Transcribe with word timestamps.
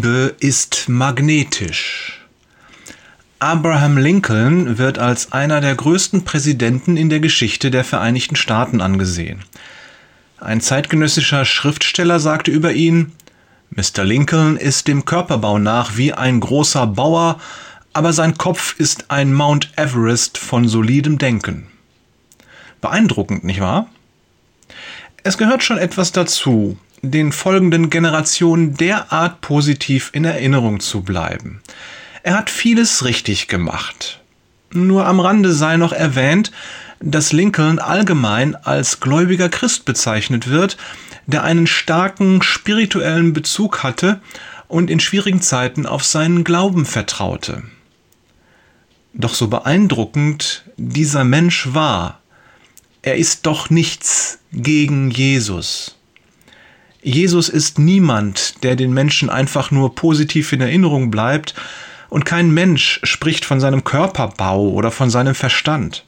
Liebe 0.00 0.34
ist 0.40 0.88
magnetisch. 0.88 2.24
Abraham 3.38 3.98
Lincoln 3.98 4.78
wird 4.78 4.98
als 4.98 5.32
einer 5.32 5.60
der 5.60 5.74
größten 5.74 6.24
Präsidenten 6.24 6.96
in 6.96 7.10
der 7.10 7.20
Geschichte 7.20 7.70
der 7.70 7.84
Vereinigten 7.84 8.34
Staaten 8.34 8.80
angesehen. 8.80 9.44
Ein 10.38 10.62
zeitgenössischer 10.62 11.44
Schriftsteller 11.44 12.18
sagte 12.18 12.50
über 12.50 12.72
ihn, 12.72 13.12
Mr. 13.68 14.02
Lincoln 14.04 14.56
ist 14.56 14.88
dem 14.88 15.04
Körperbau 15.04 15.58
nach 15.58 15.98
wie 15.98 16.14
ein 16.14 16.40
großer 16.40 16.86
Bauer, 16.86 17.38
aber 17.92 18.14
sein 18.14 18.38
Kopf 18.38 18.76
ist 18.78 19.10
ein 19.10 19.34
Mount 19.34 19.70
Everest 19.76 20.38
von 20.38 20.66
solidem 20.66 21.18
Denken. 21.18 21.66
Beeindruckend, 22.80 23.44
nicht 23.44 23.60
wahr? 23.60 23.86
Es 25.24 25.36
gehört 25.36 25.62
schon 25.62 25.76
etwas 25.76 26.12
dazu, 26.12 26.78
den 27.02 27.32
folgenden 27.32 27.90
Generationen 27.90 28.76
derart 28.76 29.40
positiv 29.40 30.10
in 30.12 30.24
Erinnerung 30.24 30.80
zu 30.80 31.02
bleiben. 31.02 31.60
Er 32.22 32.36
hat 32.36 32.50
vieles 32.50 33.04
richtig 33.04 33.48
gemacht. 33.48 34.20
Nur 34.72 35.06
am 35.06 35.20
Rande 35.20 35.52
sei 35.52 35.76
noch 35.76 35.92
erwähnt, 35.92 36.52
dass 37.00 37.32
Lincoln 37.32 37.78
allgemein 37.78 38.54
als 38.54 39.00
gläubiger 39.00 39.48
Christ 39.48 39.84
bezeichnet 39.84 40.48
wird, 40.48 40.76
der 41.26 41.42
einen 41.44 41.66
starken 41.66 42.42
spirituellen 42.42 43.32
Bezug 43.32 43.82
hatte 43.82 44.20
und 44.68 44.90
in 44.90 45.00
schwierigen 45.00 45.40
Zeiten 45.40 45.86
auf 45.86 46.04
seinen 46.04 46.44
Glauben 46.44 46.84
vertraute. 46.84 47.62
Doch 49.12 49.34
so 49.34 49.48
beeindruckend 49.48 50.64
dieser 50.76 51.24
Mensch 51.24 51.72
war, 51.72 52.20
er 53.02 53.16
ist 53.16 53.46
doch 53.46 53.70
nichts 53.70 54.38
gegen 54.52 55.10
Jesus. 55.10 55.96
Jesus 57.02 57.48
ist 57.48 57.78
niemand, 57.78 58.62
der 58.62 58.76
den 58.76 58.92
Menschen 58.92 59.30
einfach 59.30 59.70
nur 59.70 59.94
positiv 59.94 60.52
in 60.52 60.60
Erinnerung 60.60 61.10
bleibt, 61.10 61.54
und 62.10 62.24
kein 62.24 62.50
Mensch 62.50 63.00
spricht 63.04 63.44
von 63.44 63.60
seinem 63.60 63.84
Körperbau 63.84 64.68
oder 64.70 64.90
von 64.90 65.10
seinem 65.10 65.36
Verstand. 65.36 66.04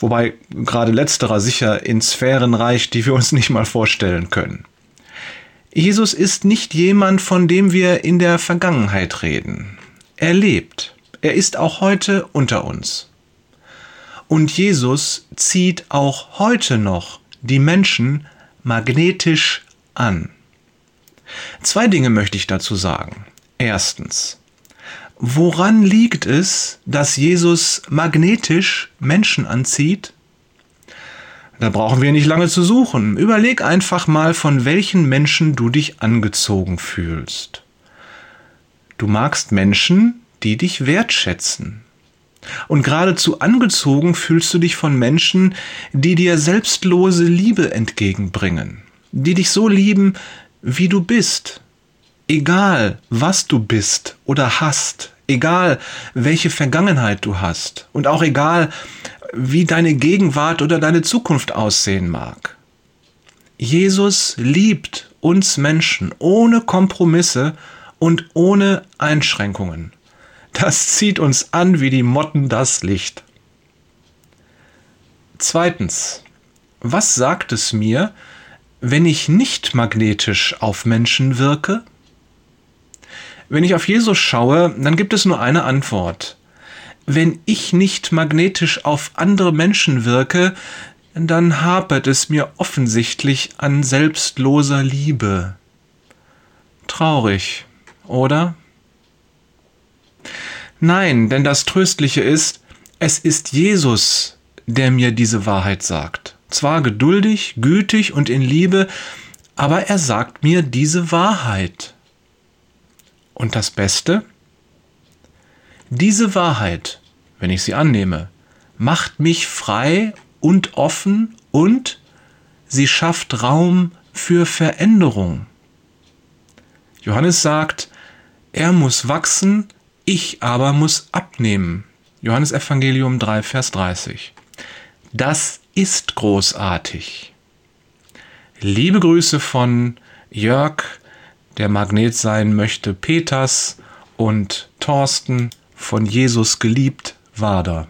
Wobei 0.00 0.34
gerade 0.50 0.90
letzterer 0.90 1.40
sicher 1.40 1.86
in 1.86 2.00
Sphären 2.00 2.54
reicht, 2.54 2.92
die 2.94 3.06
wir 3.06 3.14
uns 3.14 3.30
nicht 3.32 3.48
mal 3.48 3.64
vorstellen 3.64 4.30
können. 4.30 4.64
Jesus 5.72 6.12
ist 6.12 6.44
nicht 6.44 6.74
jemand, 6.74 7.22
von 7.22 7.48
dem 7.48 7.72
wir 7.72 8.04
in 8.04 8.18
der 8.18 8.38
Vergangenheit 8.38 9.22
reden. 9.22 9.78
Er 10.16 10.34
lebt. 10.34 10.94
Er 11.20 11.34
ist 11.34 11.56
auch 11.56 11.80
heute 11.80 12.26
unter 12.32 12.64
uns. 12.64 13.08
Und 14.28 14.50
Jesus 14.56 15.26
zieht 15.36 15.84
auch 15.88 16.38
heute 16.38 16.78
noch 16.78 17.20
die 17.42 17.58
Menschen 17.58 18.26
magnetisch 18.64 19.62
an. 19.94 20.30
Zwei 21.62 21.88
Dinge 21.88 22.10
möchte 22.10 22.36
ich 22.36 22.46
dazu 22.46 22.74
sagen. 22.74 23.24
Erstens, 23.58 24.40
woran 25.18 25.82
liegt 25.82 26.26
es, 26.26 26.78
dass 26.84 27.16
Jesus 27.16 27.82
magnetisch 27.88 28.90
Menschen 28.98 29.46
anzieht? 29.46 30.12
Da 31.60 31.70
brauchen 31.70 32.02
wir 32.02 32.10
nicht 32.10 32.26
lange 32.26 32.48
zu 32.48 32.62
suchen. 32.64 33.16
Überleg 33.16 33.62
einfach 33.62 34.08
mal, 34.08 34.34
von 34.34 34.64
welchen 34.64 35.08
Menschen 35.08 35.54
du 35.54 35.68
dich 35.68 36.02
angezogen 36.02 36.78
fühlst. 36.78 37.62
Du 38.98 39.06
magst 39.06 39.52
Menschen, 39.52 40.22
die 40.42 40.56
dich 40.56 40.86
wertschätzen. 40.86 41.82
Und 42.66 42.82
geradezu 42.82 43.38
angezogen 43.38 44.14
fühlst 44.14 44.52
du 44.52 44.58
dich 44.58 44.74
von 44.74 44.98
Menschen, 44.98 45.54
die 45.92 46.16
dir 46.16 46.38
selbstlose 46.38 47.24
Liebe 47.24 47.72
entgegenbringen, 47.72 48.82
die 49.12 49.34
dich 49.34 49.50
so 49.50 49.68
lieben, 49.68 50.14
wie 50.62 50.88
du 50.88 51.02
bist, 51.02 51.60
egal 52.28 52.98
was 53.10 53.46
du 53.46 53.58
bist 53.60 54.16
oder 54.24 54.60
hast, 54.60 55.12
egal 55.28 55.78
welche 56.14 56.50
Vergangenheit 56.50 57.24
du 57.24 57.38
hast 57.40 57.88
und 57.92 58.06
auch 58.06 58.22
egal, 58.22 58.70
wie 59.32 59.64
deine 59.64 59.94
Gegenwart 59.94 60.60
oder 60.62 60.78
deine 60.78 61.02
Zukunft 61.02 61.54
aussehen 61.54 62.08
mag. 62.08 62.56
Jesus 63.56 64.34
liebt 64.38 65.10
uns 65.20 65.56
Menschen 65.56 66.14
ohne 66.18 66.60
Kompromisse 66.60 67.54
und 67.98 68.26
ohne 68.34 68.82
Einschränkungen. 68.98 69.92
Das 70.52 70.96
zieht 70.96 71.18
uns 71.18 71.52
an 71.52 71.80
wie 71.80 71.90
die 71.90 72.02
Motten 72.02 72.48
das 72.48 72.82
Licht. 72.82 73.22
Zweitens, 75.38 76.22
was 76.80 77.14
sagt 77.14 77.52
es 77.52 77.72
mir, 77.72 78.12
wenn 78.82 79.06
ich 79.06 79.28
nicht 79.28 79.74
magnetisch 79.74 80.56
auf 80.60 80.84
Menschen 80.84 81.38
wirke? 81.38 81.84
Wenn 83.48 83.62
ich 83.62 83.76
auf 83.76 83.86
Jesus 83.86 84.18
schaue, 84.18 84.74
dann 84.76 84.96
gibt 84.96 85.12
es 85.12 85.24
nur 85.24 85.40
eine 85.40 85.62
Antwort. 85.62 86.36
Wenn 87.06 87.38
ich 87.44 87.72
nicht 87.72 88.10
magnetisch 88.10 88.84
auf 88.84 89.12
andere 89.14 89.52
Menschen 89.52 90.04
wirke, 90.04 90.54
dann 91.14 91.62
hapert 91.62 92.08
es 92.08 92.28
mir 92.28 92.50
offensichtlich 92.56 93.50
an 93.58 93.84
selbstloser 93.84 94.82
Liebe. 94.82 95.54
Traurig, 96.88 97.64
oder? 98.06 98.54
Nein, 100.80 101.28
denn 101.28 101.44
das 101.44 101.64
Tröstliche 101.66 102.20
ist, 102.20 102.60
es 102.98 103.20
ist 103.20 103.52
Jesus, 103.52 104.38
der 104.66 104.90
mir 104.90 105.12
diese 105.12 105.46
Wahrheit 105.46 105.84
sagt. 105.84 106.31
Zwar 106.52 106.82
geduldig, 106.82 107.54
gütig 107.56 108.12
und 108.12 108.28
in 108.28 108.42
Liebe, 108.42 108.86
aber 109.56 109.88
er 109.88 109.98
sagt 109.98 110.42
mir 110.42 110.62
diese 110.62 111.10
Wahrheit. 111.10 111.94
Und 113.32 113.56
das 113.56 113.70
Beste? 113.70 114.24
Diese 115.88 116.34
Wahrheit, 116.34 117.00
wenn 117.38 117.50
ich 117.50 117.62
sie 117.62 117.74
annehme, 117.74 118.28
macht 118.76 119.18
mich 119.18 119.46
frei 119.46 120.12
und 120.40 120.76
offen 120.76 121.36
und 121.52 122.00
sie 122.68 122.86
schafft 122.86 123.42
Raum 123.42 123.92
für 124.12 124.44
Veränderung. 124.44 125.46
Johannes 127.00 127.40
sagt, 127.40 127.88
er 128.52 128.72
muss 128.72 129.08
wachsen, 129.08 129.68
ich 130.04 130.42
aber 130.42 130.74
muss 130.74 131.08
abnehmen. 131.12 131.84
Johannes 132.20 132.52
Evangelium 132.52 133.18
3, 133.18 133.42
Vers 133.42 133.70
30. 133.70 134.34
Das 135.12 135.61
ist 135.74 136.14
großartig. 136.14 137.32
Liebe 138.60 139.00
Grüße 139.00 139.40
von 139.40 139.96
Jörg, 140.30 140.84
der 141.56 141.68
Magnet 141.68 142.14
sein 142.14 142.54
möchte, 142.54 142.94
Peters 142.94 143.78
und 144.16 144.68
Thorsten 144.80 145.50
von 145.74 146.06
Jesus 146.06 146.58
geliebt, 146.58 147.16
Wader. 147.34 147.88